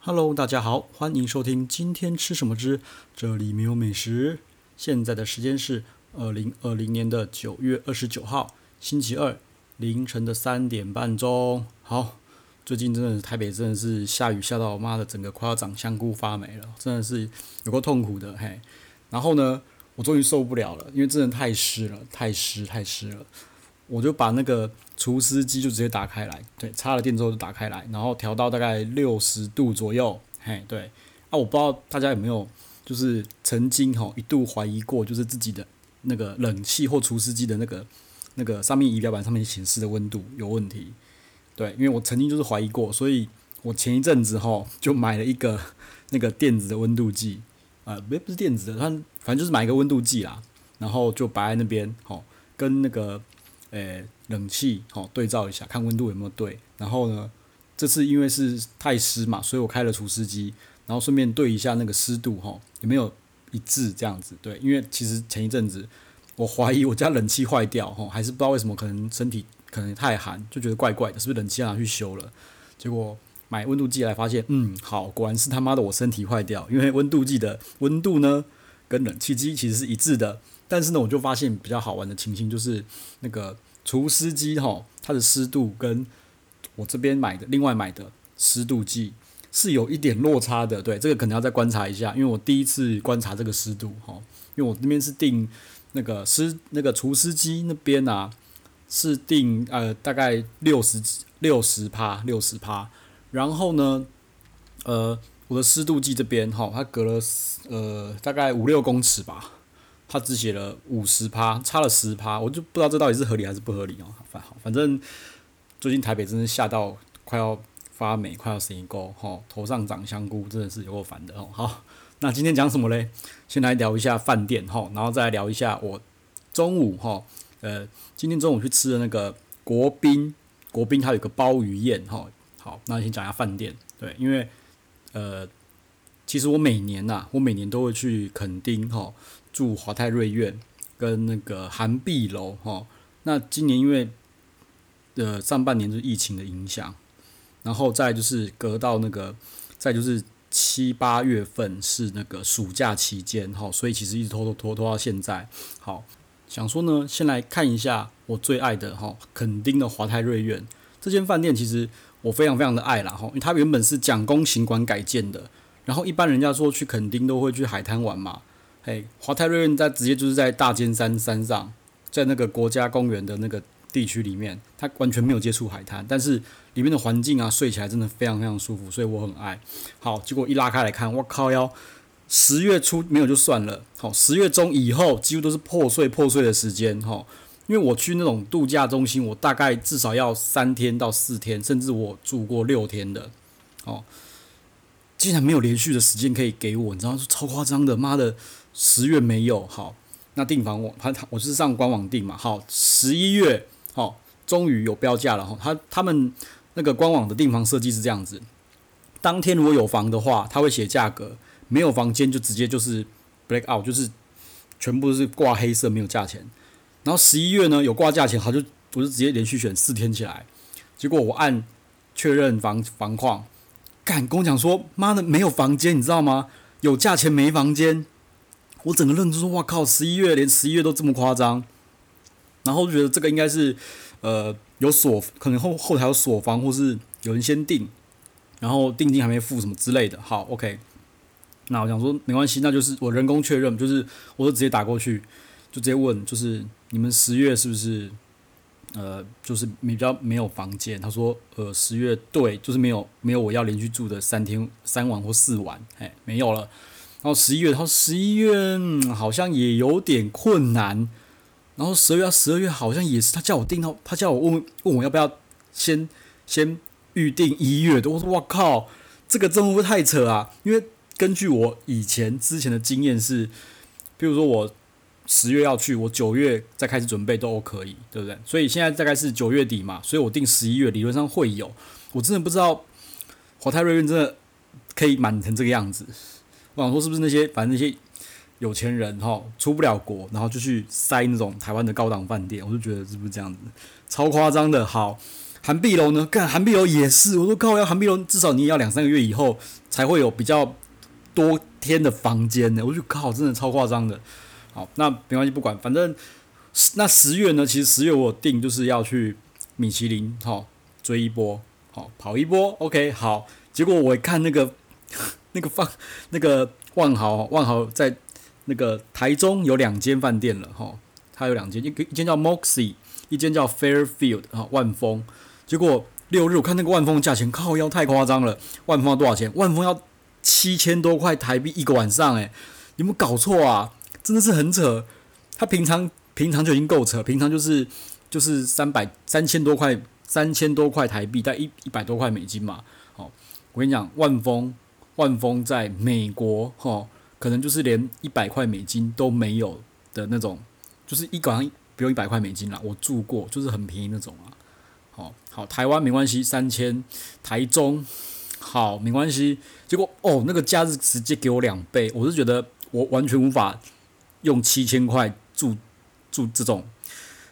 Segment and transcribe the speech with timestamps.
[0.00, 2.80] Hello，大家好，欢迎收听今天吃什么之
[3.16, 4.38] 这里没有美食。
[4.76, 5.82] 现在的时间是
[6.12, 9.36] 二零二零年的九月二十九号，星期二
[9.76, 11.66] 凌晨的三点半钟。
[11.82, 12.16] 好，
[12.64, 17.28] 最近真的是台北真的是下雨下到我妈的整个快要长香菇发霉了，真的是
[17.64, 18.60] 有够痛苦的嘿。
[19.10, 19.60] 然后呢，
[19.96, 23.26] 我终于受不了了，因为真的太湿了，太湿太湿了。
[23.88, 30.90] 我就把那个除湿机就直接打开来，对，插了电之后就打开来，然后调到大概六十度左右，嘿，对，
[31.30, 32.46] 啊，我不知道大家有没有
[32.84, 35.66] 就是曾经哈一度怀疑过，就是自己的
[36.02, 37.86] 那个冷气或除湿机的那个
[38.34, 40.92] 那个上面仪表板上面显示的温度有问题，
[41.56, 43.26] 对，因为我曾经就是怀疑过，所以
[43.62, 45.58] 我前一阵子哈就买了一个
[46.10, 47.40] 那个电子的温度计，
[47.84, 50.42] 呃，不不是电子的，它反正就是买一个温度计啦，
[50.78, 52.22] 然后就摆在那边，哈，
[52.54, 53.22] 跟那个。
[53.70, 56.58] 诶、冷气好、哦、对照一下，看温度有没有对。
[56.76, 57.30] 然后呢，
[57.76, 60.54] 这次因为是太湿嘛，所以我开了除湿机，
[60.86, 63.12] 然后顺便对一下那个湿度哈、哦，有没有
[63.50, 64.34] 一致这样子。
[64.40, 65.86] 对，因为其实前一阵子
[66.36, 72.32] 我怀疑我家冷气坏掉哈、哦，还是不知道为什么，可能身体可能太寒，就觉得怪怪的，是不是冷气要拿去修了？
[72.78, 73.16] 结果
[73.48, 78.44] 买温度计来发现，嗯，好，果然是他妈的我身体坏掉，因为温度计的温度呢，
[78.88, 80.40] 跟冷气机其实是一致的。
[80.66, 82.84] 但是呢，我就发现比较好玩的情形就是，
[83.20, 86.06] 那个除湿机哈，它的湿度跟
[86.76, 89.12] 我这边买的另外买的湿度计
[89.50, 90.82] 是有一点落差的。
[90.82, 94.14] 对，这个可能要再观察一下，因为我第一次观察这个湿度哈，
[94.56, 95.48] 因为我那边是定
[95.92, 98.30] 那个湿那个除湿机那边啊，
[98.90, 101.02] 是定呃大概六十
[101.38, 102.90] 六十趴六十趴，
[103.30, 104.04] 然后呢，
[104.84, 107.20] 呃，我的湿度计这边哈，它隔了
[107.68, 109.52] 呃大概五六公尺吧。
[110.10, 114.06] 他只写了五十趴，差了十趴，我就不知道这到底是合理还是不合理哦。
[114.30, 114.98] 反好，反正
[115.78, 117.60] 最近台北真是下到快要
[117.90, 121.50] 发霉，快要生沟哈，头上长香菇，真的是有够烦的哦。
[121.52, 121.82] 好，
[122.20, 123.10] 那今天讲什么嘞？
[123.48, 126.00] 先来聊一下饭店哈，然后再来聊一下我
[126.54, 127.22] 中午哈，
[127.60, 127.86] 呃，
[128.16, 130.34] 今天中午去吃的那个国宾，
[130.72, 132.26] 国宾它有个鲍鱼宴哈。
[132.58, 134.48] 好，那先讲一下饭店，对，因为
[135.18, 135.48] 呃，
[136.26, 139.12] 其实我每年呐，我每年都会去垦丁哈。
[139.50, 140.56] 住华泰瑞苑
[140.96, 142.86] 跟那个韩碧楼哈，
[143.24, 144.08] 那今年因为
[145.16, 146.94] 呃上半年就疫情的影响，
[147.64, 149.34] 然后再就是隔到那个
[149.76, 155.48] 再就是七八月份是那个暑假期间哈，所以其实一直拖拖拖拖到现在。
[155.80, 156.04] 好，
[156.46, 160.64] 想说呢，先来看一下我最爱的哈，垦丁的华泰瑞苑
[161.00, 161.88] 这间饭店，其实
[162.28, 165.50] 我非常非常的爱啦哈，因为它原本是蒋公行馆改建的，
[165.86, 168.42] 然后一般人家说去垦丁都会去海滩玩嘛。
[168.84, 171.72] 哎，华泰瑞苑在直接就是在大尖山山上，
[172.10, 176.42] 在那个国家公园的那个地区里面，它完全没有接触海滩，但是
[176.74, 179.58] 里面的环境啊，睡起来真的非常非常舒服，所以我很爱
[179.98, 180.18] 好。
[180.20, 181.72] 结果一拉开来看，我靠要
[182.28, 187.24] 十月初没有就算了，好，十月中以后几乎都是破碎破碎的时间哈。
[187.68, 193.30] 因为我去那种度假中心，我大概至少要三天到四天，甚至我住过六天的，
[193.84, 194.02] 哦，
[195.16, 198.34] 竟然没有连续的时间可以给我，你知道超夸张的，妈的！
[198.72, 199.94] 十月没有好，
[200.34, 205.58] 那订房我他我是上官网订嘛，好，十一月好，终于有标价了哈。
[205.60, 206.32] 他他们
[206.74, 208.40] 那个官网的订房设计是这样子，
[209.20, 211.36] 当天如果有房的话，他会写价格；
[211.66, 213.04] 没有房间就直接就是
[213.48, 214.08] black out，就是
[214.78, 216.48] 全部是挂黑色，没有价钱。
[217.08, 218.58] 然后十一月呢有挂价钱，好就
[218.92, 220.44] 我就直接连续选四天起来，
[220.98, 221.64] 结果我按
[222.14, 223.46] 确认房房况，
[224.04, 226.48] 干跟我讲说妈的没有房间，你知道吗？
[226.82, 228.04] 有价钱没房间。
[228.82, 229.86] 我整个愣住说：“哇靠！
[229.86, 231.64] 十一月连十一月都这么夸张。”
[232.62, 233.74] 然后就觉得这个应该是，
[234.20, 237.88] 呃，有锁，可能后后台有锁房，或是有人先订，
[238.60, 240.20] 然后定金还没付什么之类的。
[240.20, 240.78] 好，OK。
[241.68, 244.04] 那我想说没关系，那就是我人工确认，就是
[244.36, 245.20] 我就直接打过去，
[245.72, 248.10] 就直接问，就是你们十月是不是，
[248.94, 251.00] 呃，就是比较没有房间？
[251.00, 256.68] 他说：“呃，十月对，就是没有没有我要连续住的三天三晚或四晚，哎，没有了。”
[257.20, 258.78] 然后十一月，他说十一月、
[259.14, 261.08] 好像也有点困难。
[261.76, 265.30] 然后十二月、十二月好像也是，他叫我订到，他叫我问问我要不要
[265.72, 266.08] 先
[266.46, 266.78] 先
[267.14, 268.08] 预定一月的。
[268.08, 268.88] 我说我靠，
[269.28, 270.50] 这个真的会不会太扯啊？
[270.62, 270.84] 因为
[271.16, 273.50] 根据我以前之前的经验是，
[274.16, 274.74] 比如说我
[275.30, 278.36] 十月要去，我九月再开始准备都可以，对不对？
[278.46, 281.70] 所以现在大概是九月底嘛，所以我定十一月理论上会有。
[282.12, 282.82] 我真的不知道
[283.58, 284.34] 华泰瑞苑真的
[284.94, 286.06] 可以满成这个样子。
[286.74, 287.94] 我想说是不是那些反正那些
[288.60, 293.58] 有钱人哈出不了国，然后就去塞那种台湾的高档饭店，我就觉得是不是这样子，
[294.08, 294.86] 超夸张的。
[294.86, 295.18] 好，
[295.62, 296.24] 韩碧楼呢？
[296.24, 299.58] 干韩碧楼也是，我说靠，要韩碧楼至少你也要两三个月以后
[299.90, 300.74] 才会有比较
[301.34, 302.82] 多天的房间呢。
[302.86, 304.18] 我就靠，真的超夸张的。
[304.72, 306.14] 好，那没关系，不管，反正
[306.94, 309.36] 那十月呢，其实十月我定就是要去
[309.76, 310.66] 米其林，好
[311.02, 311.60] 追一波，
[311.90, 312.70] 好跑一波。
[312.78, 314.74] OK，好，结果我一看那个
[315.52, 315.88] 那个放
[316.30, 318.16] 那个万豪，万豪在
[318.66, 320.94] 那个台中有两间饭店了，哈，
[321.32, 322.94] 它有两间，一一间叫 Moxy，
[323.28, 325.24] 一间叫 Fairfield，哈，万丰。
[325.66, 328.58] 结果六日我看那个万丰价钱，靠腰太夸张了。
[328.86, 329.50] 万丰要多少钱？
[329.54, 330.02] 万丰要
[330.42, 332.50] 七千多块台币一个晚上，诶，
[332.96, 333.92] 有没有搞错啊？
[334.28, 335.02] 真的是很扯。
[335.56, 337.86] 他平常平常就已经够扯，平常就是
[338.28, 342.84] 就是三百三千多块，三千多块台币，大概一一百多块美金嘛。
[343.14, 343.32] 好，
[343.72, 344.74] 我跟你讲，万丰
[345.16, 347.08] 万丰在美国，哈，
[347.38, 349.80] 可能就是连一百块美金都没有
[350.12, 350.58] 的那种，
[351.06, 352.78] 就是一个晚上不用一百块美金啦。
[352.84, 354.52] 我住过，就是很便宜那种啊。
[355.10, 357.02] 好好，台湾没关系，三千，
[357.42, 358.04] 台中
[358.58, 359.58] 好没关系。
[359.88, 363.80] 结果哦，那个假日直接给我两倍，我是觉得我完全无法
[364.42, 365.76] 用七千块住
[366.30, 366.84] 住这种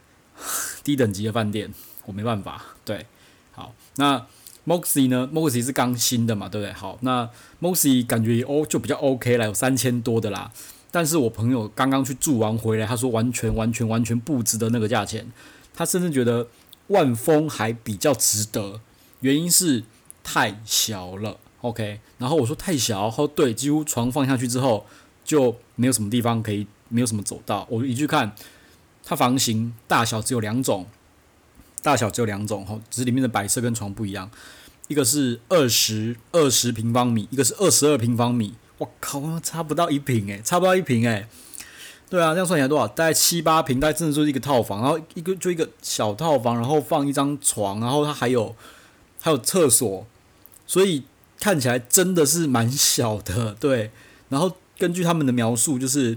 [0.84, 1.72] 低等级的饭店，
[2.04, 2.62] 我没办法。
[2.84, 3.06] 对，
[3.52, 4.26] 好，那
[4.66, 6.72] Moxy 呢？Moxy 是刚新的嘛，对不对？
[6.72, 7.28] 好，那
[7.60, 10.52] Moxy 感觉哦就比较 OK 了，有三千多的啦。
[10.90, 15.30] 但是我朋友刚刚去住完回来，他说完全完全完全不值得那个价钱，
[15.74, 16.48] 他甚至觉得。
[16.88, 18.80] 万丰还比较值得，
[19.18, 19.82] 原因是
[20.22, 21.98] 太小了，OK。
[22.18, 24.86] 然后我说太小，然后对，几乎床放下去之后
[25.24, 27.66] 就没有什么地方可以，没有什么走道。
[27.70, 28.34] 我一去看，
[29.04, 30.86] 它房型大小只有两种，
[31.82, 34.30] 大小只有两种，哈，只是里面的摆设跟床不一样。
[34.88, 38.54] 一个是二十二十平方米，一个是二十二平方米。
[38.78, 41.26] 我靠，差不到一平诶，差不到一平诶。
[42.08, 42.86] 对啊，这样算起来多少？
[42.86, 48.54] 大概七八平，大概真的就是一个套房，然后一个就一个小套房，然后放一张床，然后它还有
[49.20, 50.06] 还有厕所，
[50.68, 51.02] 所以
[51.40, 53.54] 看起来真的是蛮小的。
[53.54, 53.90] 对，
[54.28, 56.16] 然后根据他们的描述，就是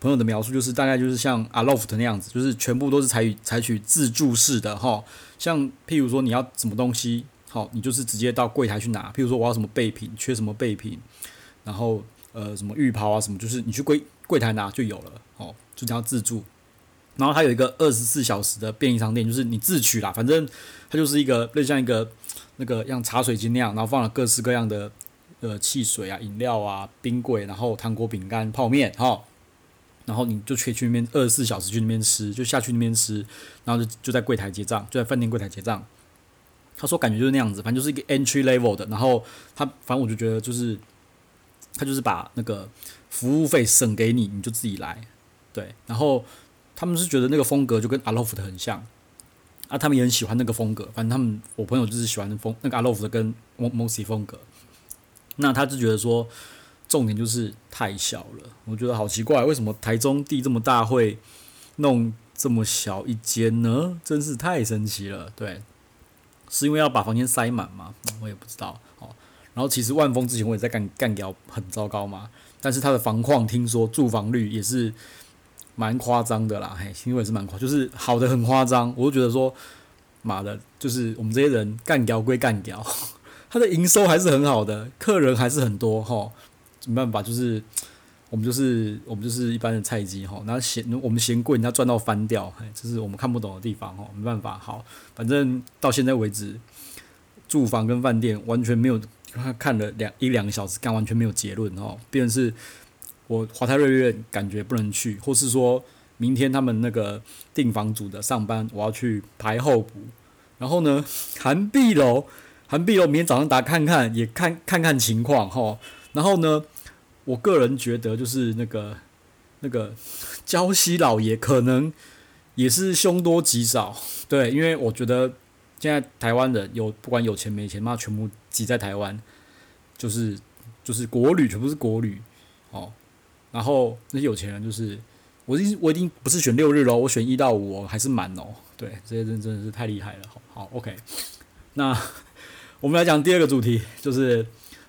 [0.00, 5.04] 朋友的描述，就是大概就是像阿洛夫特那样子，就是全部都是采取采取自助式的哈。
[5.38, 9.12] 像譬如说你要什么东西，好，你就是直接到柜台去拿。
[9.12, 10.98] 譬如说我要什么备品，缺什么备品，
[11.64, 12.02] 然后
[12.32, 15.12] 呃什么浴袍啊什么，就是你去柜柜台拿就有了。
[15.36, 16.44] 哦，就叫自助，
[17.16, 20.46] 然后它有一个二十四小时的便利商店，就是你自取啦，反正
[20.90, 22.10] 它就是一个类似像一个
[22.56, 24.92] 那个像茶水间那样，然后放了各式各样的
[25.40, 29.22] 呃汽水啊、饮料啊、冰柜，然后糖果、饼干、泡面，哈、
[30.10, 33.24] 然后你就可以去那边二十四小时去那边吃，就下去那边吃，
[33.64, 35.86] 然后就就在柜台结账，就在饭店柜台结账。
[36.76, 39.24] 他说感觉就是那样子，反正就是一个 entry level 的，然后
[39.54, 40.76] 他反正我就觉得就是
[41.76, 42.68] 他就是把那个
[43.08, 45.00] 服务费省给你，你就自己来。
[45.52, 46.24] 对，然后
[46.74, 48.84] 他们是觉得那个风格就跟阿洛夫的很像，
[49.68, 50.88] 啊，他们也很喜欢那个风格。
[50.92, 54.40] 反正他们我朋友就是喜欢风那个阿洛夫的跟 Moxy 风格。
[55.36, 56.28] 那他就觉得说，
[56.90, 58.50] 重点就是太小了。
[58.66, 61.16] 我觉得好奇怪，为什么台中地这么大会
[61.76, 63.98] 弄这么小一间呢？
[64.04, 65.32] 真是太神奇了。
[65.34, 65.62] 对，
[66.50, 67.94] 是因为要把房间塞满吗？
[68.20, 68.78] 我也不知道。
[68.98, 69.08] 哦，
[69.54, 72.28] 然后其实万丰之前我也在干干掉很糟糕嘛，
[72.60, 74.92] 但是他的房况听说住房率也是。
[75.76, 79.54] 蛮夸张的啦，嘿，因为是蛮夸，就是好的很夸张，我就觉得说，
[80.20, 82.84] 妈的，就是我们这些人干屌归干屌，
[83.48, 86.30] 他的营收还是很好的，客人还是很多哈，
[86.86, 87.62] 没办法，就是
[88.28, 94.84] 我们就是我们就是一般的菜鸡哈，那嫌我们嫌贵，人家赚到翻掉，嘿，这是我们看不懂的地方哈，没办法，好，
[95.14, 96.58] 反正到现在为止，
[97.48, 99.00] 住房跟饭店完全没有，
[99.58, 102.52] 看了两一两个小时，干完全没有结论哦，变是。
[103.26, 105.84] 我华泰瑞苑感觉不能去，或是说
[106.16, 107.22] 明天他们那个
[107.54, 110.00] 订房组的上班，我要去排候补。
[110.58, 111.04] 然后呢，
[111.38, 112.26] 韩碧楼，
[112.66, 115.78] 韩碧楼明天早上打看看，也看看看情况哈。
[116.12, 116.64] 然后呢，
[117.30, 118.96] 我个人觉得就是那个
[119.60, 119.94] 那个
[120.44, 121.92] 礁溪老爷可能
[122.56, 123.96] 也是凶多吉少，
[124.28, 125.32] 对，因为我觉得
[125.78, 129.16] 现在台湾人有不管有钱没钱嘛，全部挤在台湾，
[129.96, 130.36] 就是
[130.82, 132.20] 就是国旅，全部是国旅，
[132.72, 132.92] 哦。
[133.52, 134.98] 然后那些有钱人就是，
[135.44, 138.54] 我已经我已经不是选六日了，我选一到五还是满哦。
[138.76, 140.22] 对，这些人真的是太厉害了。
[140.28, 140.96] 好，好，OK。
[141.74, 141.96] 那
[142.80, 144.44] 我们来讲第二个主题，就是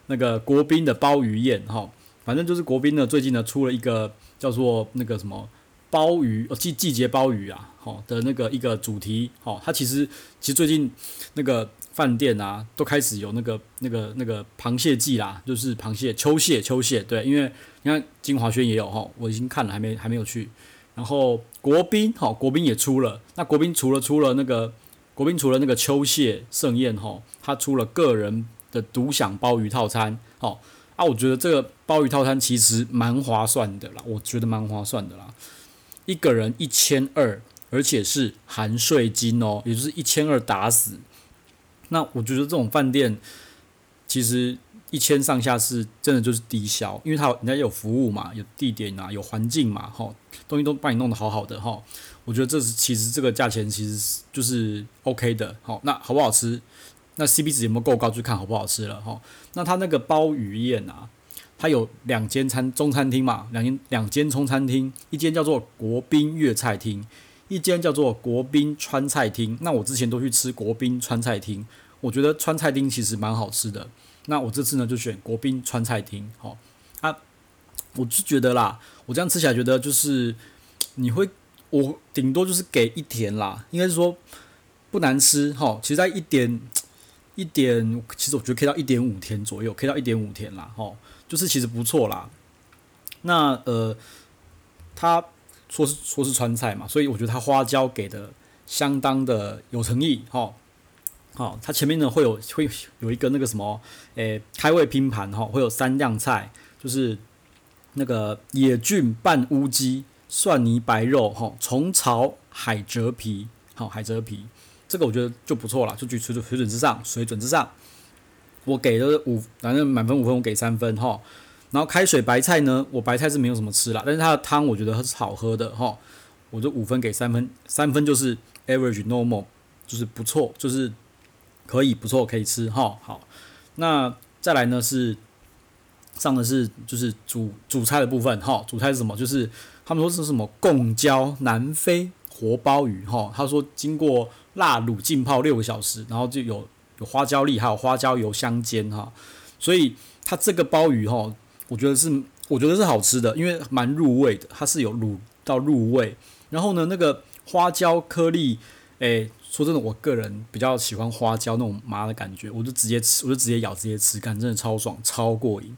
[0.08, 1.90] 那个国宾的鲍鱼宴哈。
[2.24, 5.48] 反正就是国宾呢，最近呢出了一个叫做那个什么
[5.90, 9.30] 鲍鱼哦季季节鲍鱼啊，好的那个一个主题。
[9.42, 10.06] 好，它其实
[10.40, 10.92] 其实最近
[11.34, 11.70] 那个。
[11.94, 17.04] 饭店啊，都开始有那个、那个、那个螃蟹季啦，就是螃蟹、秋蟹、秋蟹。
[17.04, 17.52] 对，因为
[17.82, 20.48] 你看金华轩也有哈，我已经看了，还没还没有去。
[20.96, 23.20] 然后国宾哈，国宾也出了。
[23.36, 24.72] 那国宾除了出了那个
[25.14, 30.60] 国宾除了那个秋蟹盛宴哈，他出了个人的独享鲍鱼套餐，哦
[30.96, 35.34] 啊，我觉得这个鲍鱼套餐其实蛮划算的啦，我觉得蛮划算的啦，
[36.06, 41.00] 一个人一千二，而且是含税金哦，也就是一千二打死。
[41.90, 43.18] 那我觉得这种饭店
[44.08, 44.58] 其实
[44.92, 50.14] 一千上下是真的就是低消，因为它人家有服务嘛，有地点啊，有环境嘛，哈，
[50.48, 51.82] 东西都帮你弄得好好的哈。
[52.24, 56.62] 我觉得这是其实这个价钱其实就是 OK 的，好，那好不好吃？
[57.22, 59.22] 那 CP 值有没有够高，就看好不好吃了哈。
[59.54, 61.08] 那它那个鲍鱼宴啊，
[61.56, 67.06] 它有两间餐中餐厅嘛，两间两间中餐厅，一间叫做国宾粤菜厅，
[67.48, 69.56] 一间叫做国宾川菜厅。
[69.62, 71.64] 那我之前都去吃国宾川菜厅，
[72.00, 73.88] 我觉得川菜厅其实蛮好吃的。
[74.26, 76.58] 那我这次呢就选国宾川菜厅，好
[77.02, 77.16] 啊，
[77.94, 80.36] 我就觉得啦，我这样吃起来觉得就是
[80.96, 81.30] 你会。
[81.70, 84.18] 我顶多就是给一甜啦，应该是说
[84.92, 85.80] 不难吃哈。
[85.82, 86.60] 其实在一点
[87.42, 90.94] 一点，其实我觉得可以到一点五天左右，可以到一点五天啦哈，
[91.28, 92.30] 就是其实不错啦。
[93.24, 93.96] 那呃，
[94.96, 95.24] 他
[95.70, 98.32] 说是说是川菜嘛，所以我觉得他花椒给的
[98.66, 100.54] 相当的有诚意哈。
[101.34, 102.70] 好，他前面呢会有会
[103.00, 103.82] 有一个那个什么，
[104.16, 107.18] 诶、开胃拼盘哈，会有三样菜，就是
[107.94, 110.04] 那个野菌拌乌鸡。
[110.34, 114.46] 蒜泥白肉，哈，虫草海蜇皮，好，海蜇皮，
[114.92, 117.72] 这个我觉得就不错了，就举水准水准之上，水准之上，
[118.66, 121.18] 我给了五，反正满分五分，我给三分，哈。
[121.72, 125.98] 然后开水白菜呢，我白菜是没有什么吃啦，但是它的汤我觉得它是好喝的，哈，
[126.50, 129.46] 我就五分给三分，三分就是 average normal，
[129.88, 130.92] 就是不错，就是
[131.66, 133.26] 可以不错，可以吃，哈，好。
[133.76, 135.16] 那再来呢是
[136.18, 139.16] 上的是就是主主菜的部分，哈，主菜是什么？
[139.16, 139.50] 就是。
[139.84, 142.10] 他们说是什么贡椒南非
[142.42, 143.32] 活鲍鱼哈？
[143.36, 146.68] 他说经过辣卤浸泡六个小时，然后就有
[146.98, 149.14] 有花椒粒，还有花椒油香煎哈。
[149.60, 149.96] 所以
[150.26, 151.32] 它这个鲍鱼哈，
[151.68, 152.10] 我觉得是
[152.48, 156.16] 我觉得是好吃的，因为蛮入味的，它是有卤到入味。
[156.50, 158.58] 然后呢，那个花椒颗粒，
[158.98, 165.78] 诶，说真的，我个人比较喜欢花椒那种麻的感觉，我就直接吃，我就直接咬，直接吃，感真的超爽，超过瘾。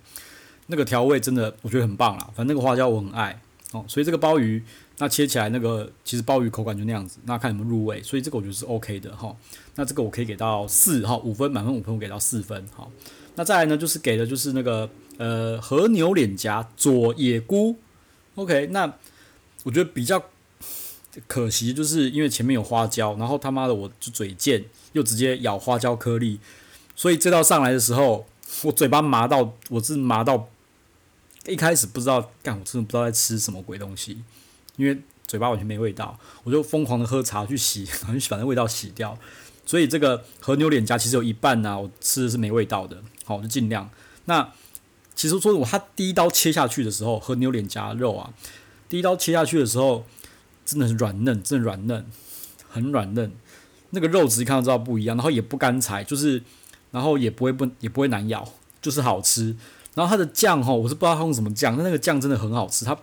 [0.67, 3.41] 那个调味真的我觉得很棒啦，反正那个花椒我很爱。
[3.73, 4.63] 哦，所以这个鲍鱼
[5.03, 9.35] 那切起来那个其实鲍鱼口感就那样子，那看有没有入味，所以这个我觉得是 OK 的哈。
[9.75, 12.87] 那这个我可以给到四哈，五分满分五分我给到四分哈。
[13.35, 17.75] 那再来呢，就是给的就是那个呃和牛脸颊佐野菇
[18.35, 18.67] ，OK。
[18.67, 18.93] 那
[19.63, 20.23] 我觉得比较
[21.27, 26.39] 可惜，就是因为前面有花椒，然后他妈的我就嘴贱，又直接咬花椒颗粒，
[26.95, 28.25] 所以这道上来的时候，
[28.63, 30.47] 我嘴巴麻到我是麻到。
[31.45, 34.19] 一开始不知道，干我真的不知道在吃什么鬼东西，
[34.75, 39.17] 因为嘴巴完全没味道，我就疯狂的喝茶去洗，然后去把那味道洗掉。
[39.65, 43.89] 所以这个和牛脸颊其实有一半呢、啊，我吃的是没味道的，好，我就尽量。
[44.25, 44.51] 那
[45.15, 48.33] 其实说我他第一刀切下去的时候，和牛脸颊肉啊，
[48.89, 50.05] 第一刀切下去的时候，
[50.65, 52.05] 真的是软嫩，真的软嫩，
[52.69, 53.31] 很软嫩。
[53.91, 56.41] 那个肉质看到知道不一样，然后也不干柴，就是，
[56.91, 58.47] 然后也不会不也不会难咬，
[58.81, 59.55] 就是好吃。
[59.93, 62.83] 然后它的酱哈，我是不知道它用什么酱，但那个酱真的很好吃。
[62.83, 62.97] 它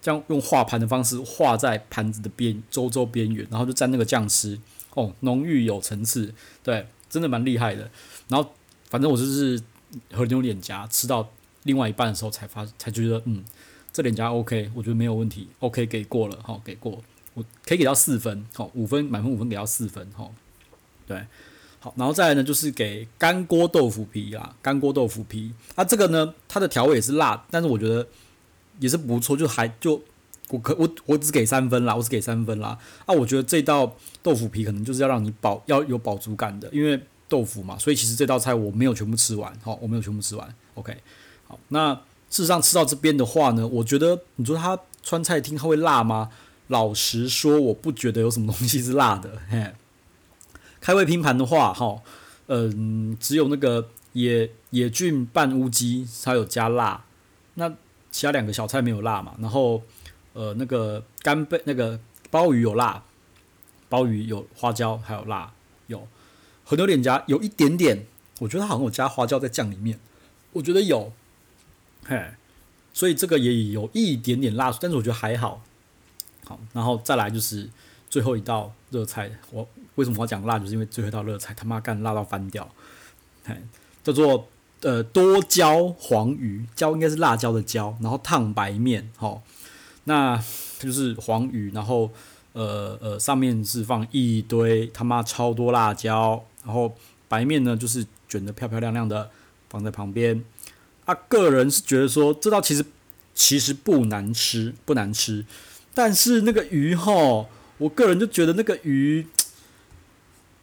[0.00, 4.58] 这样用画盘的方式画在盘子的边周周边缘，然后就蘸那个酱吃，
[4.94, 7.90] 哦，浓郁有层次，对，真的蛮厉害的。
[8.28, 8.50] 然后
[8.88, 9.60] 反正我就是
[10.12, 11.30] 和牛脸颊吃到
[11.64, 13.44] 另外一半的时候才发才觉得，嗯，
[13.92, 17.02] 这脸颊 OK，我觉得没有问题，OK 给过了，好，给过，
[17.34, 20.32] 我可以给到四分，好，五分满分五分给到四分，好，
[21.06, 21.26] 对。
[21.82, 25.50] 好，然后再来呢，就是给干锅豆腐皮啊，干锅豆腐皮。
[25.74, 28.06] 啊，这个呢，它的调味也是辣，但是我觉得
[28.80, 30.02] 也是不错，就还就
[30.50, 32.76] 我可我我只给三分啦，我只给三分啦。
[33.06, 40.54] 啊，我觉得这道豆腐皮可能就是要让你饱，要有饱足感的，因为豆腐嘛，所以其实这道菜我没有全部吃完，好，我没有全部吃完。
[40.74, 40.96] OK，
[41.46, 41.94] 好，那
[42.28, 46.30] 事实上吃到这边的话呢，我觉得你说它川菜厅它会辣吗？
[46.68, 49.72] 老实说，我不觉得有什么东西是辣的， 嘿。
[50.80, 52.00] 开胃拼盘的话，哈，
[52.46, 57.04] 嗯，只有那个野野菌拌乌鸡它有加辣，
[57.54, 57.70] 那
[58.10, 59.34] 其他两个小菜没有辣嘛。
[59.38, 59.82] 然后，
[60.32, 61.98] 呃，那个干贝那个
[62.30, 63.02] 鲍鱼有辣，
[63.88, 65.52] 鲍鱼有花椒还有辣，
[65.86, 66.06] 有
[66.64, 68.06] 和牛脸颊有一点点，
[68.40, 69.98] 我觉得它好像有加花椒在酱里面，
[70.52, 71.12] 我觉得有，
[72.04, 72.32] 嘿，
[72.92, 75.62] 所以这个也有一点点辣，但是我觉得还好。
[76.44, 77.68] 好，然后再来就是
[78.08, 79.68] 最后一道热菜，我。
[79.96, 80.58] 为什么我要讲辣？
[80.58, 82.66] 就是因为最后一道热菜他妈干辣到翻掉，
[83.44, 83.54] 嘿
[84.02, 84.48] 叫做
[84.82, 89.42] 呃多椒黄鱼，椒应该是辣椒的椒，然后烫白面，好，
[90.04, 90.42] 那
[90.78, 92.10] 就是黄鱼，然后
[92.52, 96.94] 呃呃，上面是放一堆他妈超多辣椒，然后
[97.28, 99.30] 白面呢就是卷得漂漂亮亮的
[99.68, 100.42] 放在旁边。
[101.04, 102.84] 啊，个人是觉得说这道其实
[103.34, 105.44] 其实不难吃，不难吃，
[105.92, 109.26] 但是那个鱼吼，我个人就觉得那个鱼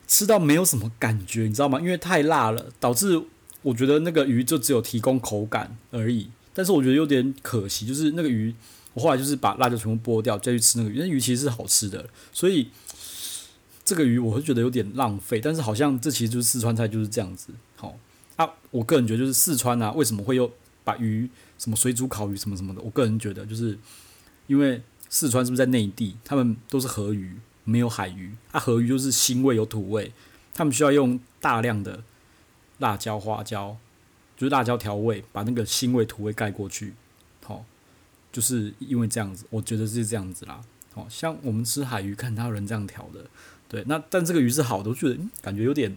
[0.06, 1.78] 吃到没有什么感觉，你知道吗？
[1.80, 3.22] 因为太辣了，导致
[3.62, 6.30] 我觉得那个鱼就只有提供口感而已。
[6.54, 8.52] 但是我觉得有点可惜，就是那个鱼，
[8.94, 10.98] 我后来就是把辣椒全部剥掉，再去吃那个鱼。
[10.98, 12.68] 那鱼其实是好吃的，所以
[13.84, 15.40] 这个鱼我会觉得有点浪费。
[15.40, 17.52] 但是好像这其实就是四川菜就是这样子。
[17.76, 17.96] 好
[18.34, 20.50] 啊，我个人觉得就是四川啊，为什么会有
[20.82, 22.80] 把鱼什么水煮烤鱼什么什么的？
[22.80, 23.78] 我个人觉得就是
[24.48, 28.32] 因为四川是不是在内地，他们都是河鱼，没有海鱼。
[28.50, 30.12] 啊，河鱼就是腥味有土味，
[30.52, 32.02] 他们需要用大量的
[32.78, 33.76] 辣椒、花椒。
[34.36, 36.94] 就是辣椒调味，把那个腥味土味盖过去，
[37.44, 37.64] 好，
[38.30, 40.60] 就是因为这样子，我觉得是这样子啦。
[40.94, 43.26] 好，像我们吃海鱼，看他人这样调的，
[43.68, 45.96] 对，那但这个鱼是好的，我觉得感觉有点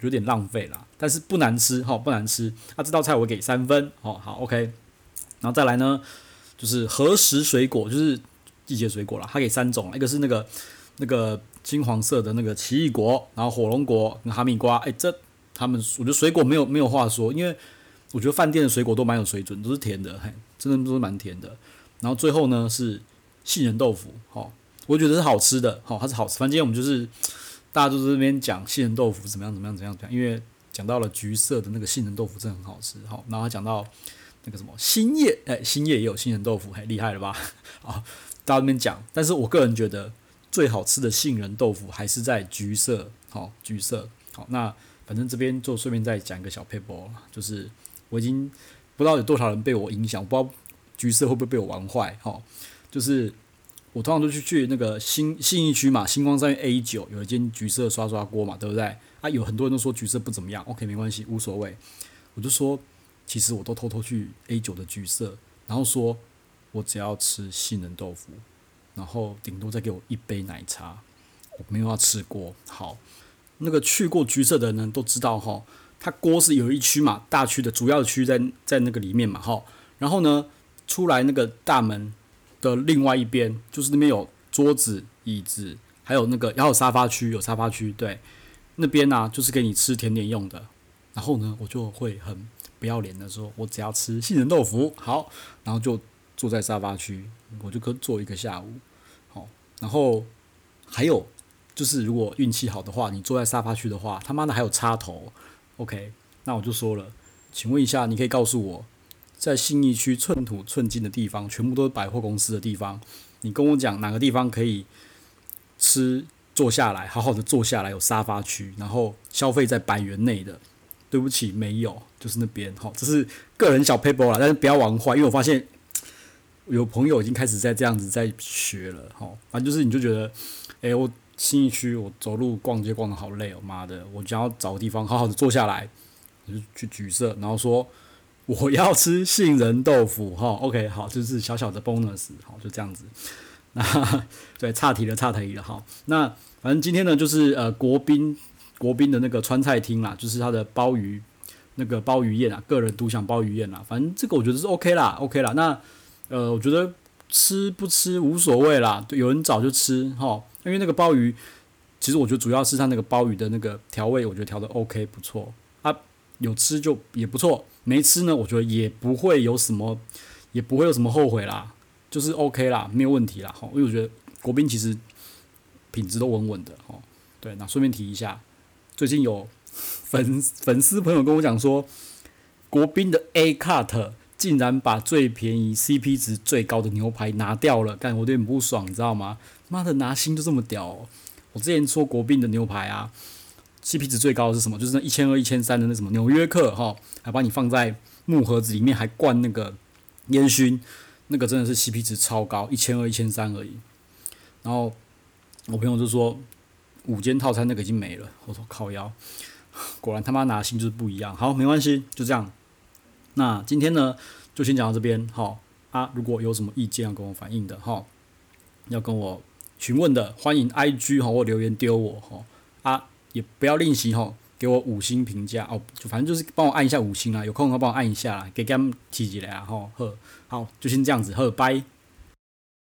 [0.00, 2.50] 有点浪费啦，但是不难吃，哈，不难吃。
[2.76, 4.72] 那这道菜我给三分，哦好，OK。
[5.42, 6.00] 然后再来呢，
[6.56, 8.18] 就是何时水果，就是
[8.64, 10.46] 季节水果啦，它给三种，一个是那个
[10.96, 15.14] 那个金黄色的那个奇异果，然后火龙果跟哈密瓜，哎，这
[15.54, 17.56] 他们我觉得水果没有没有话说，因为。
[18.14, 21.56] 我觉得饭店的水果都蛮有水准，都是甜的，嘿，真的都是蛮甜的。
[22.00, 23.00] 然后最后呢是
[23.42, 24.52] 杏仁豆腐，好，
[24.86, 26.36] 我觉得是好吃的，好，它是好吃。
[26.38, 27.08] 反正今天我们就是
[27.72, 33.82] 大家都在这边讲杏仁豆腐怎么样怎么样怎么样，因为讲到了橘色的那个杏仁豆腐真的很好吃，好，然后讲到
[34.44, 37.34] 那个什么新叶，哎，新叶也有杏仁豆腐，嘿，厉害了吧？
[37.82, 38.04] 啊，
[38.44, 40.12] 大家这边讲，但是我个人觉得
[40.50, 44.74] 最好吃的杏仁豆腐还是在橘色，好，橘色，好，那
[45.12, 47.68] 反正这边就顺便再讲一个小撇步，就是。
[48.08, 48.50] 我已经
[48.94, 50.54] 不知道有多少人被我影响，我不知道
[50.98, 52.42] 橘色会不会被我玩坏哈。
[52.90, 53.32] 就是
[53.94, 58.94] 我通常都去去那个新信义区嘛，星光三 A 九有一间橘色刷刷锅嘛，对不对？
[59.22, 61.74] 啊，有很多人都说橘色不怎么样，OK，没关系，无所谓。
[62.34, 62.78] 我就说，
[63.24, 66.14] 其实我都偷偷去 A 九的橘色，然后说
[66.72, 68.30] 我只要吃杏仁豆腐，
[68.94, 71.02] 然后顶多再给我一杯奶茶，
[71.56, 72.54] 我没有要吃锅。
[72.68, 72.98] 好，
[73.62, 75.62] 那个去过橘色的人都知道哈。
[76.04, 79.62] 它锅是有一区嘛，大区的主要区在在那个里面嘛，哈，
[79.98, 80.46] 然后呢，
[80.88, 82.12] 出来那个大门
[82.60, 88.18] 的另外一边，就是那边有桌子、椅子，还有那个，然后沙发区，有沙发区，对，
[88.74, 90.66] 那边呢、就是给你吃甜点用的。
[91.14, 92.48] 然后呢，我就会很
[92.80, 95.30] 不要脸的说，我只要吃杏仁豆腐，好，
[95.62, 96.00] 然后就
[96.36, 97.30] 坐在沙发区，
[97.62, 98.72] 我就可坐一个下午，
[99.28, 99.46] 好，
[99.78, 100.24] 然后
[100.86, 101.24] 还有
[101.74, 105.32] 就是如果运气好的话，你坐在沙发区的话，他妈的还有插头。
[105.78, 106.12] OK，
[106.44, 107.06] 那我就说了，
[107.50, 108.84] 请问一下，你可以告诉我，
[109.38, 113.00] 在信义区寸土寸金的地方，全部都是百货公司的地方，
[113.40, 114.84] 你跟我讲哪个地方可以
[115.78, 120.60] 吃坐下来，好好的坐下来，有沙发区，然后消费在百元内的？
[121.08, 122.72] 对不起，没有，就是那边。
[122.76, 125.66] 好，这是个人小 paper 啦，但是不要玩坏，因为我发现
[126.68, 129.10] 有朋友已经开始在这样子在学了。
[129.14, 130.30] 好，反正就是你就觉得，
[130.82, 131.10] 哎，我。
[131.42, 134.06] 新义区，我走路逛街逛得好累哦，妈的！
[134.12, 135.88] 我想要找个地方好好的坐下来，
[136.46, 137.84] 我就去橘色，然后说
[138.46, 140.50] 我要吃杏仁豆腐哈。
[140.60, 143.06] OK，好，就是小小的 bonus，好，就这样子。
[143.74, 144.24] 那
[144.56, 145.84] 对，岔题了，岔题了，好。
[146.04, 148.38] 那反正今天呢，就是呃国宾
[148.78, 151.20] 国宾的那个川菜厅啦，就是他的鲍鱼
[151.74, 153.84] 那个鲍鱼宴啊，个人独享鲍鱼宴啦。
[153.88, 155.52] 反正这个我觉得是 OK 啦，OK 啦。
[155.54, 155.80] 那
[156.28, 156.94] 呃，我觉得
[157.32, 160.44] 吃不吃无所谓啦，有人找就吃哈。
[160.64, 161.34] 因为那个鲍鱼，
[161.98, 165.52] 其实我觉得主要是它那个鲍鱼的那个调味，我觉得调的 OK 不错。
[165.80, 165.92] 啊，
[166.38, 169.98] 有吃就也不错，没吃呢，我觉得也不会有什么，
[170.52, 171.72] 也不会有什么后悔啦，
[172.10, 174.08] 就是 OK 啦，没有问题啦，哈，因为我觉得
[174.40, 174.96] 国宾其实
[175.90, 176.94] 品质都稳稳的，哈，
[177.40, 178.40] 对，那顺便提一下，
[178.94, 181.84] 最近有粉粉丝朋友跟我讲说，
[182.68, 189.38] 国宾的 A Cut 竟然把最便宜 CP 值最高的牛排拿掉了，干我有点不爽，你知道吗？
[189.68, 191.06] 妈的，拿心就这么屌！
[191.52, 193.12] 我之前说国宾的牛排啊
[193.84, 194.76] ，CP 值最高的是什么？
[194.76, 199.76] 就是那一千二、一千三的那什么纽约客哈，还把你放在木盒子里面，还灌那个
[200.26, 200.80] 烟熏，
[201.28, 203.76] 那个真的是 CP 值超高，一千二、一千三而已。
[204.64, 204.92] 然后
[205.68, 206.36] 我朋友就说
[207.06, 209.12] 五间套餐那个已经没了，我说靠腰，
[210.00, 211.36] 果然他妈拿心就是不一样。
[211.36, 212.50] 好，没关系，就这样。
[213.34, 214.16] 那今天呢，
[214.54, 215.28] 就先讲到这边。
[215.32, 218.04] 好啊，如果有什么意见要跟我反映的哈。
[218.88, 219.40] 要跟我
[219.78, 222.44] 询问的，欢迎 I G 哈或留言丢我哈
[222.82, 229.88] 啊，也不要吝惜哈，给我五星评价哦，就反正就是帮我按一下五星啦，有空的话帮我按一下啦，给他们提起来啊哈，
[230.48, 231.82] 好，就先这样子，好，拜。